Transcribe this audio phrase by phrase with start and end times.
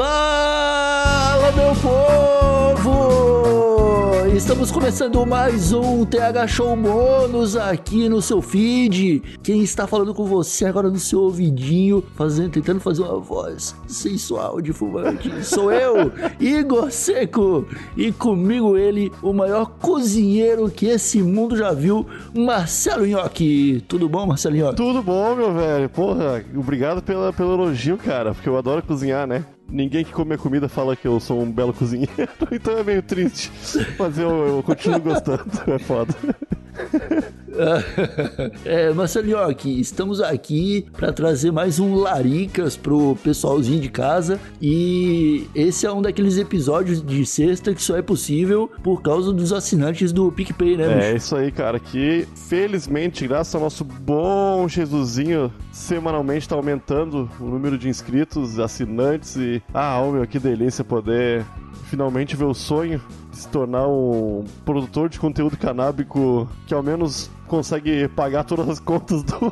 [0.00, 3.00] Fala, meu povo!
[4.34, 9.22] Estamos começando mais um TH Show Bônus aqui no seu feed.
[9.42, 14.62] Quem está falando com você agora no seu ouvidinho, fazendo, tentando fazer uma voz sensual
[14.62, 16.10] de fumante, sou eu,
[16.40, 17.66] Igor Seco.
[17.94, 23.84] E comigo ele, o maior cozinheiro que esse mundo já viu, Marcelo Nhoque.
[23.86, 24.76] Tudo bom, Marcelo Nhoque?
[24.76, 25.90] Tudo bom, meu velho.
[25.90, 29.44] Porra, obrigado pela, pelo elogio, cara, porque eu adoro cozinhar, né?
[29.70, 33.02] Ninguém que come minha comida fala que eu sou um belo cozinheiro, então é meio
[33.02, 33.50] triste.
[33.98, 36.14] Mas eu, eu continuo gostando, é foda.
[38.64, 45.86] é, Marcelinhoque, estamos aqui para trazer mais um Laricas pro pessoalzinho de casa e esse
[45.86, 50.30] é um daqueles episódios de sexta que só é possível por causa dos assinantes do
[50.32, 51.06] PicPay, né, bicho?
[51.06, 57.44] É isso aí, cara, que felizmente, graças ao nosso bom Jesusinho, semanalmente tá aumentando o
[57.44, 59.62] número de inscritos, assinantes e...
[59.74, 61.44] Ah, meu, que delícia poder
[61.84, 63.00] finalmente ver o sonho
[63.32, 69.22] se tornar um produtor de conteúdo canábico que ao menos consegue pagar todas as contas
[69.22, 69.40] do.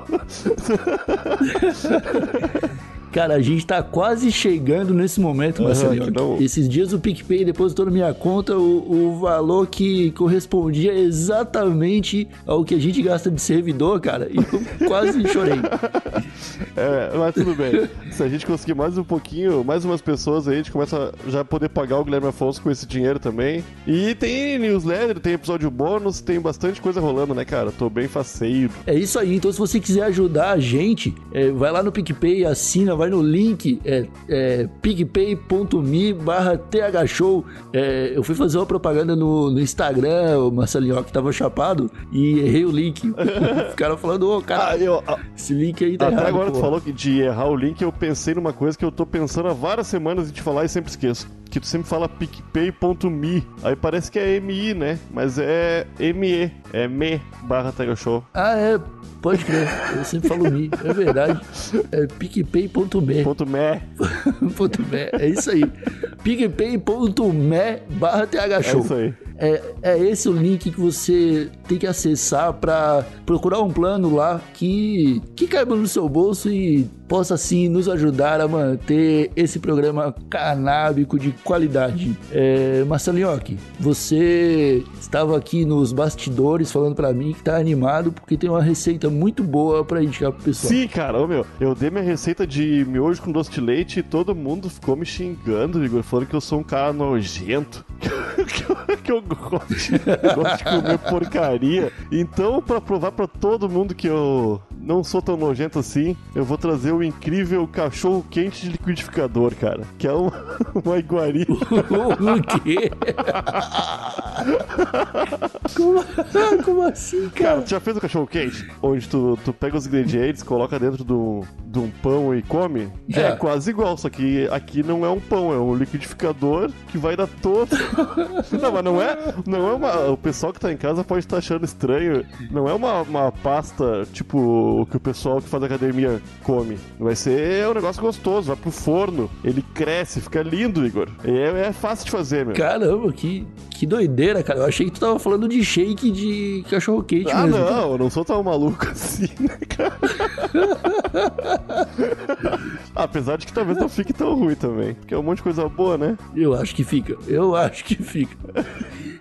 [3.12, 6.12] Cara, a gente tá quase chegando nesse momento, Marcelinho.
[6.18, 12.28] Uhum, Esses dias o PicPay depositou na minha conta o, o valor que correspondia exatamente
[12.46, 14.28] ao que a gente gasta de servidor, cara.
[14.30, 15.58] E eu quase chorei.
[16.76, 17.88] É, mas tudo bem.
[18.12, 21.30] Se a gente conseguir mais um pouquinho, mais umas pessoas aí, a gente começa a
[21.30, 23.64] já poder pagar o Guilherme Afonso com esse dinheiro também.
[23.84, 27.72] E tem newsletter, tem episódio bônus, tem bastante coisa rolando, né, cara?
[27.72, 28.70] Tô bem faceiro.
[28.86, 29.34] É isso aí.
[29.34, 33.22] Então, se você quiser ajudar a gente, é, vai lá no PicPay, assina, vai no
[33.22, 37.44] link é, é picpay.me barra thshow.
[37.72, 42.40] É, eu fui fazer uma propaganda no, no Instagram, o Marcelinho que tava chapado, e
[42.40, 43.08] errei o link.
[43.72, 46.26] o cara falando, ô, oh, cara, ah, eu, ah, esse link aí tá até errado.
[46.26, 46.56] agora pô.
[46.56, 49.48] tu falou que de errar o link, eu pensei numa coisa que eu tô pensando
[49.48, 51.28] há várias semanas em te falar e sempre esqueço.
[51.50, 53.46] Que tu sempre fala picpay.me.
[53.62, 54.98] Aí parece que é MI, né?
[55.10, 56.52] Mas é ME.
[56.72, 58.24] É me barra Show.
[58.34, 58.78] Ah, é.
[59.20, 59.66] Pode crer,
[59.96, 61.40] eu sempre falo mi, é verdade.
[61.90, 62.68] É picpay.me.
[62.68, 63.82] Ponto me.
[64.56, 65.10] Ponto me.
[65.12, 65.64] É isso aí.
[66.22, 68.80] picpay.me barra thshow.
[68.80, 69.14] É isso aí.
[69.38, 74.40] É, é esse o link que você tem que acessar para procurar um plano lá
[74.54, 80.14] que, que caiba no seu bolso e possa assim nos ajudar a manter esse programa
[80.28, 82.16] canábico de qualidade.
[82.30, 88.50] É, Marcelinhoque, você estava aqui nos bastidores falando para mim que tá animado porque tem
[88.50, 90.72] uma receita muito boa para indicar pro pessoal.
[90.72, 94.02] Sim, cara, ô meu, eu dei minha receita de miojo com doce de leite e
[94.02, 98.76] todo mundo ficou me xingando, Igor, falando que eu sou um cara nojento, que eu,
[99.22, 99.74] gosto,
[100.22, 101.92] eu gosto de comer porcaria.
[102.10, 106.56] Então, para provar para todo mundo que eu não sou tão nojento assim, eu vou
[106.56, 109.82] trazer o incrível cachorro quente de liquidificador, cara.
[109.98, 110.32] Que é uma,
[110.82, 111.44] uma iguaria.
[111.50, 112.90] o quê?
[115.76, 116.02] como,
[116.64, 117.48] como assim, cara?
[117.48, 118.66] Cara, tu já fez o cachorro quente?
[118.80, 122.90] Onde tu, tu pega os ingredientes, coloca dentro do, de um pão e come?
[123.12, 123.20] É.
[123.20, 127.14] é quase igual, só que aqui não é um pão, é um liquidificador que vai
[127.14, 127.76] dar todo.
[128.58, 130.08] não, mas não é, não é uma.
[130.08, 132.24] O pessoal que tá em casa pode estar achando estranho.
[132.50, 136.78] Não é uma, uma pasta tipo o que o pessoal que faz academia come.
[136.98, 141.08] Vai ser um negócio gostoso, vai pro forno, ele cresce, fica lindo, Igor.
[141.24, 142.54] É, é fácil de fazer, meu.
[142.54, 144.60] Caramba, que, que doideira, cara.
[144.60, 147.66] Eu achei que tu tava falando de shake de cachorro quente ah, mesmo.
[147.66, 149.98] Ah, não, eu não sou tão maluco assim, né, cara?
[152.94, 154.94] Apesar de que talvez não fique tão ruim também.
[154.94, 156.16] Porque é um monte de coisa boa, né?
[156.34, 157.16] Eu acho que fica.
[157.26, 158.36] Eu acho que fica.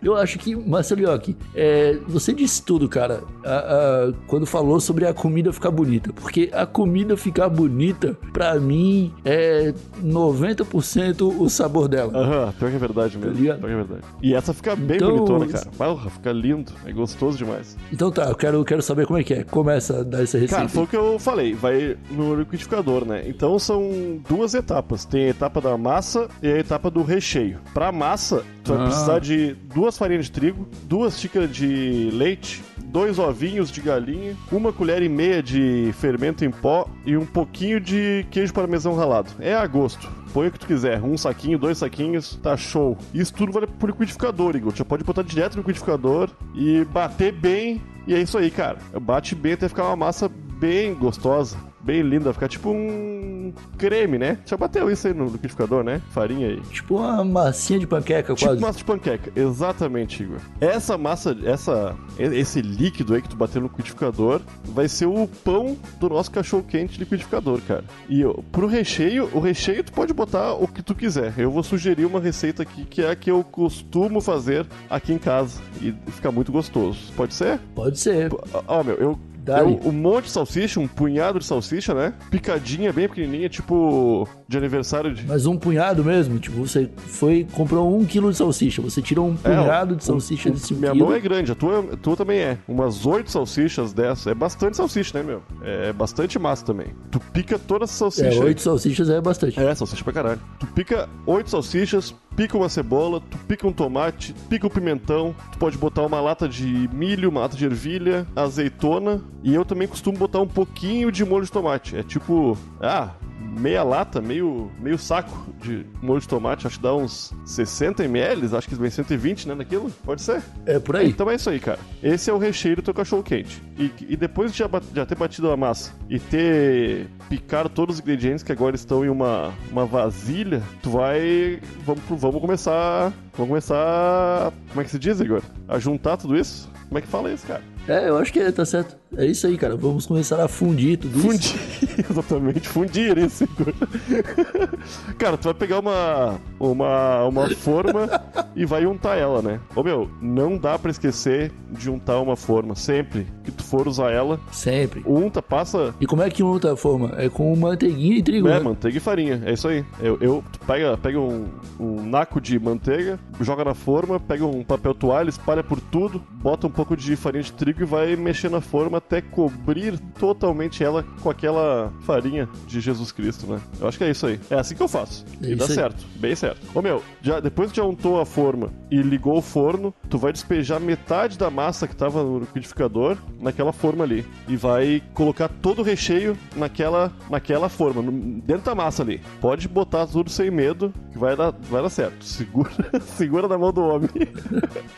[0.01, 5.13] Eu acho que, Marcelioque, é, você disse tudo, cara, a, a, quando falou sobre a
[5.13, 6.11] comida ficar bonita.
[6.13, 12.17] Porque a comida ficar bonita, pra mim, é 90% o sabor dela.
[12.17, 13.47] Aham, uhum, pior que é verdade mesmo.
[13.47, 14.01] Tá pior que é verdade.
[14.21, 15.67] E essa fica bem então, bonitona, cara.
[15.77, 16.71] Porra, fica lindo.
[16.85, 17.77] É gostoso demais.
[17.91, 19.43] Então tá, eu quero, quero saber como é que é.
[19.43, 20.55] Começa a dar essa receita.
[20.55, 21.53] Cara, foi o que eu falei.
[21.53, 23.23] Vai no liquidificador, né?
[23.27, 25.05] Então são duas etapas.
[25.05, 27.59] Tem a etapa da massa e a etapa do recheio.
[27.73, 28.77] Pra massa, tu ah.
[28.77, 34.35] vai precisar de duas farinhas de trigo, duas xícaras de leite, dois ovinhos de galinha,
[34.51, 39.29] uma colher e meia de fermento em pó e um pouquinho de queijo parmesão ralado.
[39.39, 40.09] É a gosto.
[40.33, 42.97] Põe o que tu quiser, um saquinho, dois saquinhos, tá show.
[43.13, 44.75] Isso tudo vale pro liquidificador, Igor.
[44.75, 47.81] Já pode botar direto no liquidificador e bater bem.
[48.07, 48.77] E é isso aí, cara.
[48.99, 50.27] Bate bem até ficar uma massa
[50.59, 51.57] bem gostosa,
[51.87, 54.37] bem linda, ficar tipo um creme, né?
[54.45, 56.01] Já bateu isso aí no liquidificador, né?
[56.09, 56.59] Farinha aí.
[56.69, 58.61] Tipo uma massinha de panqueca, Tipo quase.
[58.61, 60.39] massa de panqueca, exatamente, Igor.
[60.59, 65.77] Essa massa, essa, esse líquido aí que tu bateu no liquidificador vai ser o pão
[65.97, 67.85] do nosso cachorro quente liquidificador, cara.
[68.09, 71.33] E ó, pro recheio, o recheio tu pode botar o que tu quiser.
[71.37, 75.17] Eu vou sugerir uma receita aqui que é a que eu costumo fazer aqui em
[75.17, 77.13] casa e fica muito gostoso.
[77.15, 77.59] Pode ser?
[77.73, 78.29] Pode ser.
[78.67, 79.17] Ó, meu, eu
[79.47, 82.13] Eu, um monte de salsicha, um punhado de salsicha, né?
[82.29, 85.25] Picadinha, bem pequenininha, tipo de aniversário de.
[85.25, 89.35] Mas um punhado mesmo, tipo, você foi, comprou um quilo de salsicha, você tirou um
[89.35, 91.05] punhado de salsicha um Minha quilo.
[91.05, 92.57] mão é grande, a tua, a tua também é.
[92.67, 94.27] Umas oito salsichas dessas.
[94.27, 95.41] É bastante salsicha, né, meu?
[95.63, 96.87] É bastante massa também.
[97.11, 98.43] Tu pica toda essa É, salsicha.
[98.43, 99.59] oito salsichas é bastante.
[99.59, 100.39] É, salsicha pra caralho.
[100.59, 105.57] Tu pica oito salsichas, pica uma cebola, tu pica um tomate, pica um pimentão, tu
[105.57, 110.17] pode botar uma lata de milho, uma lata de ervilha, azeitona, e eu também costumo
[110.17, 111.95] botar um pouquinho de molho de tomate.
[111.95, 113.11] É tipo, ah,
[113.57, 118.55] meia lata, meio, meio saco de molho de tomate, acho que dá uns 60 ml,
[118.55, 119.91] acho que vem 120, né, naquilo?
[120.03, 120.41] Pode ser?
[120.65, 121.09] É por aí.
[121.09, 121.79] Então é isso aí, cara.
[122.01, 123.61] Esse é o recheio do teu cachorro quente.
[123.77, 128.01] E, e depois de já, já ter batido a massa e ter picado todos os
[128.01, 131.59] ingredientes que agora estão em uma, uma vasilha, tu vai.
[131.85, 133.13] Vamos, vamos começar.
[133.33, 134.51] Vamos começar.
[134.69, 135.41] Como é que se diz, Igor?
[135.67, 136.69] A juntar tudo isso?
[136.87, 137.61] Como é que fala isso, cara?
[137.87, 138.97] É, eu acho que é, tá certo.
[139.15, 139.75] É isso aí, cara.
[139.75, 141.53] Vamos começar a fundir tudo isso.
[141.57, 143.47] Fundir, exatamente, fundir isso.
[145.17, 148.09] Cara, tu vai pegar uma, uma, uma forma
[148.55, 149.59] e vai untar ela, né?
[149.75, 152.75] Ô meu, não dá pra esquecer de untar uma forma.
[152.75, 155.01] Sempre que tu for usar ela, Sempre.
[155.05, 157.13] unta, passa E como é que unta a forma?
[157.17, 158.59] É com manteiguinha e trigo, é, né?
[158.59, 159.41] manteiga e farinha.
[159.45, 159.85] É isso aí.
[160.01, 161.47] Eu, eu pega, pega um,
[161.79, 166.67] um naco de manteiga, joga na forma, pega um papel toalha, espalha por tudo, bota
[166.67, 171.03] um pouco de farinha de trigo e vai mexer na forma até cobrir totalmente ela
[171.21, 173.59] com aquela farinha de Jesus Cristo, né?
[173.79, 174.39] Eu acho que é isso aí.
[174.49, 175.25] É assim que eu faço.
[175.41, 175.71] É e dá aí.
[175.71, 176.05] certo.
[176.17, 176.59] Bem certo.
[176.75, 180.33] Ô meu, já, depois que já untou a forma e ligou o forno, tu vai
[180.33, 184.25] despejar metade da massa que tava no liquidificador naquela forma ali.
[184.47, 189.21] E vai colocar todo o recheio naquela, naquela forma, no- dentro da massa ali.
[189.39, 192.25] Pode botar tudo sem medo, que vai dar, vai dar certo.
[192.25, 192.71] Segura,
[193.15, 194.09] segura na mão do homem.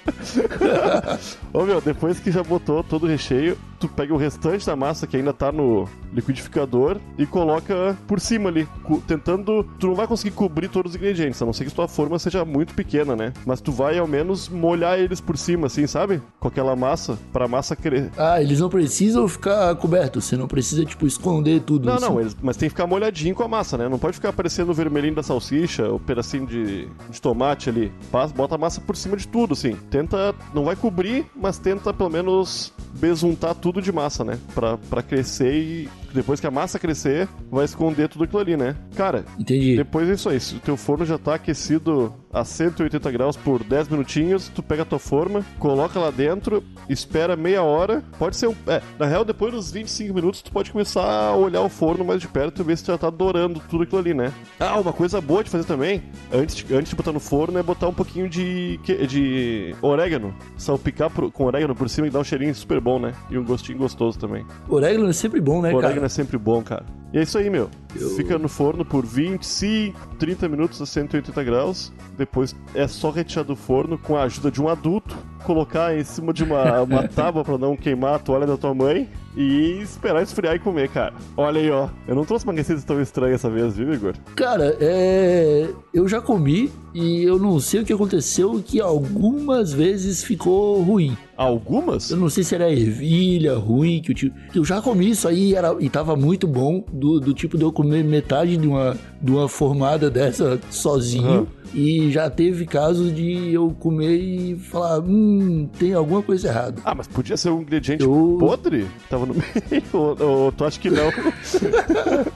[1.52, 5.08] Ô meu, depois que já botou todo o recheio, tu pega o restante da massa
[5.08, 8.68] que ainda tá no liquidificador e coloca por cima ali,
[9.08, 9.64] tentando.
[9.80, 12.44] Tu não vai conseguir cobrir todos os ingredientes, a não ser que tua forma seja
[12.44, 13.34] muito pequena, né?
[13.46, 16.22] Mas tu vai ao menos molhar eles por cima, assim, sabe?
[16.40, 18.12] Com aquela massa, pra massa crescer.
[18.18, 20.26] Ah, eles não precisam ficar cobertos.
[20.26, 21.86] Você não precisa, tipo, esconder tudo.
[21.86, 22.06] Não, assim.
[22.06, 23.88] não, eles, mas tem que ficar molhadinho com a massa, né?
[23.88, 27.92] Não pode ficar aparecendo o vermelhinho da salsicha, o pedacinho de, de tomate ali.
[28.36, 29.76] Bota a massa por cima de tudo, assim.
[29.90, 34.40] Tenta, não vai cobrir, mas tenta pelo menos besuntar tudo de massa, né?
[34.54, 38.76] Pra, pra crescer e depois que a massa crescer, vai esconder tudo aquilo ali, né?
[38.96, 39.76] Cara, Entendi.
[39.76, 40.40] depois é isso aí.
[40.40, 44.84] Se o teu forno já tá aquecido a 180 graus por 10 minutinhos, tu pega
[44.84, 48.04] a tua forma, coloca lá dentro, espera meia hora.
[48.18, 48.56] Pode ser um.
[48.68, 52.22] É, na real, depois dos 25 minutos, tu pode começar a olhar o forno mais
[52.22, 54.32] de perto e ver se já tá dourando tudo aquilo ali, né?
[54.60, 56.02] Ah, uma coisa boa de fazer também,
[56.32, 58.78] antes de, antes de botar no forno, é botar um pouquinho de,
[59.08, 60.34] de orégano.
[60.58, 63.14] Salpicar por- com orégano por cima e dar um cheirinho super bom, né?
[63.30, 64.46] E um gostinho gostoso também.
[64.68, 65.99] Orégano é sempre bom, né, orégano cara?
[66.06, 66.86] É sempre bom, cara.
[67.14, 67.70] E é isso aí, meu.
[67.96, 71.92] Eu- Fica no forno por 25, 30 minutos a 180 graus.
[72.18, 76.32] Depois é só retirar do forno com a ajuda de um adulto, colocar em cima
[76.34, 80.56] de uma, uma tábua pra não queimar a toalha da tua mãe e esperar esfriar
[80.56, 81.14] e comer, cara.
[81.38, 81.88] Olha aí, ó.
[82.06, 84.14] Eu não trouxe uma receita tão estranha essa vez, viu, Igor?
[84.36, 85.70] Cara, é.
[85.94, 91.16] Eu já comi e eu não sei o que aconteceu, que algumas vezes ficou ruim.
[91.38, 92.12] Algumas?
[92.12, 95.26] Eu não sei se era ervilha, ruim, que eu, ti- que eu já comi isso
[95.28, 98.98] aí era, e tava muito bom, do, do tipo de eu comer metade de uma,
[99.22, 101.26] de uma formada dessa sozinho.
[101.30, 101.48] Aham.
[101.72, 106.82] E já teve casos de eu comer e falar, hum, tem alguma coisa errada.
[106.84, 108.88] Ah, mas podia ser um ingrediente Eu- podre?
[109.08, 109.84] Tava no meio?
[109.94, 111.10] ou, ou tu acha que não?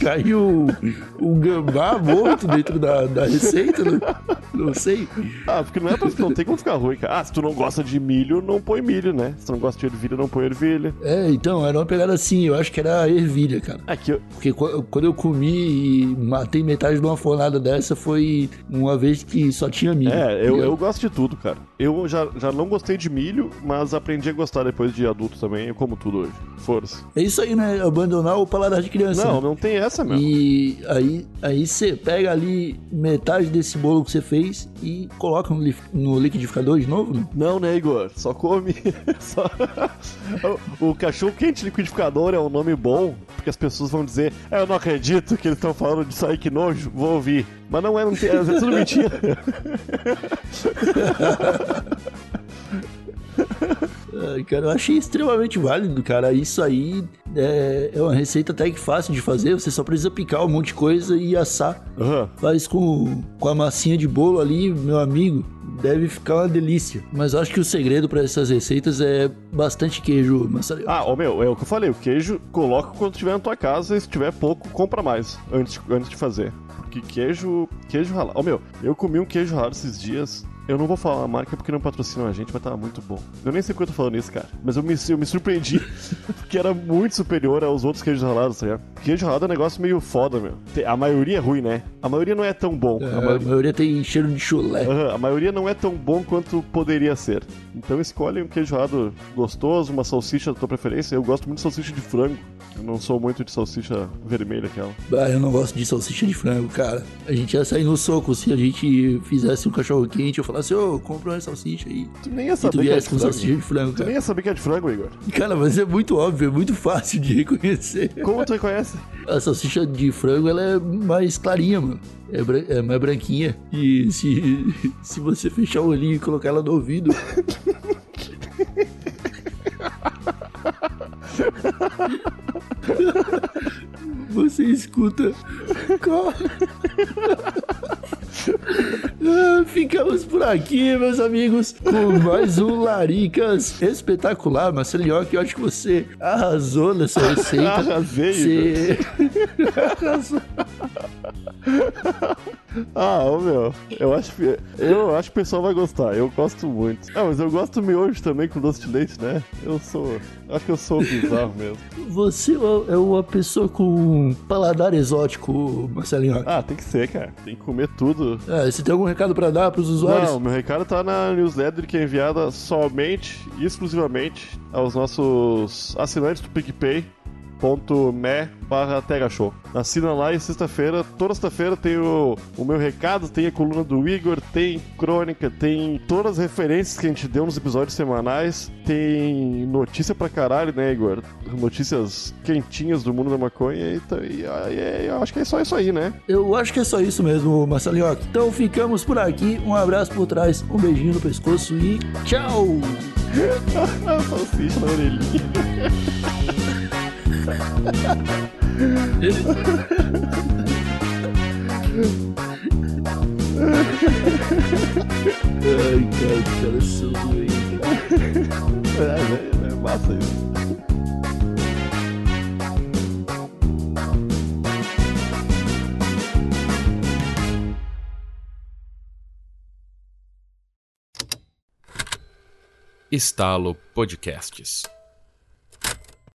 [0.00, 0.66] Caiu
[1.20, 5.08] um gambá morto dentro da, da receita, não, não sei.
[5.46, 7.20] Ah, porque não é pra, não tem como ficar ruim, cara.
[7.20, 9.34] Ah, se tu não gosta de milho, não põe milho, né?
[9.38, 10.94] Se tu não gosta de ervilha, não põe ervilha.
[11.02, 13.80] É, então, era uma pegada assim, eu acho que era ervilha, cara.
[13.86, 14.18] Aqui, ó.
[14.34, 19.22] Porque qu- quando eu comi e matei metade de uma fornada dessa, foi uma vez
[19.22, 20.12] que só tinha milho.
[20.12, 21.56] É, eu, eu gosto de tudo, cara.
[21.78, 25.68] Eu já, já não gostei de milho, mas aprendi a gostar depois de adulto também.
[25.68, 26.32] Eu como tudo hoje.
[26.58, 27.04] Força.
[27.14, 27.82] É isso aí, né?
[27.82, 29.26] Abandonar o paladar de criança.
[29.26, 29.40] Não, né?
[29.48, 30.16] não tem essa, meu.
[30.16, 35.60] E aí aí você pega ali metade desse bolo que você fez e coloca no,
[35.62, 37.12] li- no liquidificador de novo?
[37.12, 37.28] Não?
[37.34, 38.10] Não, né, Igor?
[38.16, 38.74] Só come.
[39.20, 39.50] Só-
[40.80, 44.62] o, o cachorro quente liquidificador é um nome bom, porque as pessoas vão dizer: "É,
[44.62, 47.44] Eu não acredito que eles estão falando disso aí, que nojo, vou ouvir.
[47.68, 49.10] Mas não é, não tem, é tudo mentira.
[54.32, 56.32] Ai, cara, eu achei extremamente válido, cara.
[56.32, 57.04] Isso aí
[57.34, 59.54] é, é uma receita até que fácil de fazer.
[59.54, 61.84] Você só precisa picar um monte de coisa e assar.
[61.98, 62.28] Aham.
[62.36, 65.44] Faz com, com a massinha de bolo ali, meu amigo.
[65.82, 67.02] Deve ficar uma delícia.
[67.12, 70.90] Mas eu acho que o segredo para essas receitas é bastante queijo mussarela.
[70.90, 73.56] Ah, ô meu, é o que eu falei, o queijo coloca quando tiver na tua
[73.56, 76.52] casa e se tiver pouco, compra mais antes, antes de fazer.
[76.76, 78.38] Porque queijo, queijo ralado.
[78.38, 80.46] Ô meu, eu comi um queijo ralado esses dias.
[80.66, 83.20] Eu não vou falar a marca porque não patrocinam a gente, mas tava muito bom.
[83.44, 84.46] Eu nem sei porque eu tô falando isso, cara.
[84.62, 85.78] Mas eu me, eu me surpreendi
[86.38, 88.82] porque era muito superior aos outros queijos ralados, tá ligado?
[89.02, 90.54] Queijo ralado é um negócio meio foda, meu.
[90.86, 91.82] A maioria é ruim, né?
[92.04, 92.98] A maioria não é tão bom.
[93.00, 93.46] É, A a maioria...
[93.48, 94.84] maioria tem cheiro de chulé.
[94.84, 97.42] Aham, a maioria não é tão bom quanto poderia ser.
[97.74, 101.14] Então escolhe um queijo ralado gostoso, uma salsicha da tua preferência.
[101.14, 102.36] Eu gosto muito de salsicha de frango.
[102.76, 104.90] Eu não sou muito de salsicha vermelha aquela.
[105.12, 107.02] Ah, eu não gosto de salsicha de frango, cara.
[107.26, 110.38] A gente ia sair no soco se a gente fizesse um cachorro quente.
[110.38, 112.06] Eu falasse, ô, compra uma salsicha aí.
[112.22, 113.22] Tu nem ia tu saber que é de com frango.
[113.32, 114.06] salsicha de frango, Tu cara.
[114.06, 115.08] nem ia saber que é de frango, Igor.
[115.32, 118.10] Cara, mas é muito óbvio, é muito fácil de reconhecer.
[118.22, 118.96] Como tu reconhece?
[119.26, 121.93] A salsicha de frango, ela é mais clarinha, mano.
[122.32, 123.56] É, é mais branquinha.
[123.72, 127.10] E se, se você fechar o olhinho e colocar ela no ouvido...
[134.30, 135.32] Você escuta...
[139.26, 144.72] Ah, Ficamos por aqui, meus amigos, com mais um Laricas espetacular.
[144.72, 147.64] Marcelinho, que eu acho que você arrasou nessa receita.
[147.74, 148.98] Arrasei, Você...
[152.92, 156.66] Ah, ô meu, eu acho, que- eu acho que o pessoal vai gostar, eu gosto
[156.66, 157.08] muito.
[157.16, 159.40] Ah, mas eu gosto do miojo também com doce de leite, né?
[159.62, 160.18] Eu sou.
[160.48, 161.76] Acho que eu sou bizarro mesmo.
[162.10, 162.52] Você
[162.88, 166.42] é uma pessoa com paladar exótico, Marcelinho.
[166.44, 167.32] Ah, tem que ser, cara.
[167.44, 168.40] Tem que comer tudo.
[168.48, 170.30] É, você tem algum recado pra dar pros usuários?
[170.30, 176.42] Não, meu recado tá na newsletter que é enviada somente e exclusivamente aos nossos assinantes
[176.42, 177.04] do PicPay.
[177.64, 179.54] Ponto me barra Show.
[179.72, 184.06] Assina lá e sexta-feira, toda sexta-feira tem o, o meu recado, tem a coluna do
[184.06, 189.64] Igor, tem crônica, tem todas as referências que a gente deu nos episódios semanais, tem
[189.64, 191.22] notícia pra caralho, né, Igor?
[191.58, 195.58] Notícias quentinhas do mundo da maconha e, tá- e, aí, eu acho que é só
[195.58, 196.12] isso aí, né?
[196.28, 198.12] Eu acho que é só isso mesmo, Marcelinho.
[198.28, 199.58] Então ficamos por aqui.
[199.64, 202.66] Um abraço por trás, um beijinho no pescoço e tchau!
[204.28, 206.14] Salsicha na orelhinha.
[215.64, 216.44] Ai, cara.
[218.98, 220.44] É, é, é massa isso.
[233.10, 234.82] Estalo Podcasts.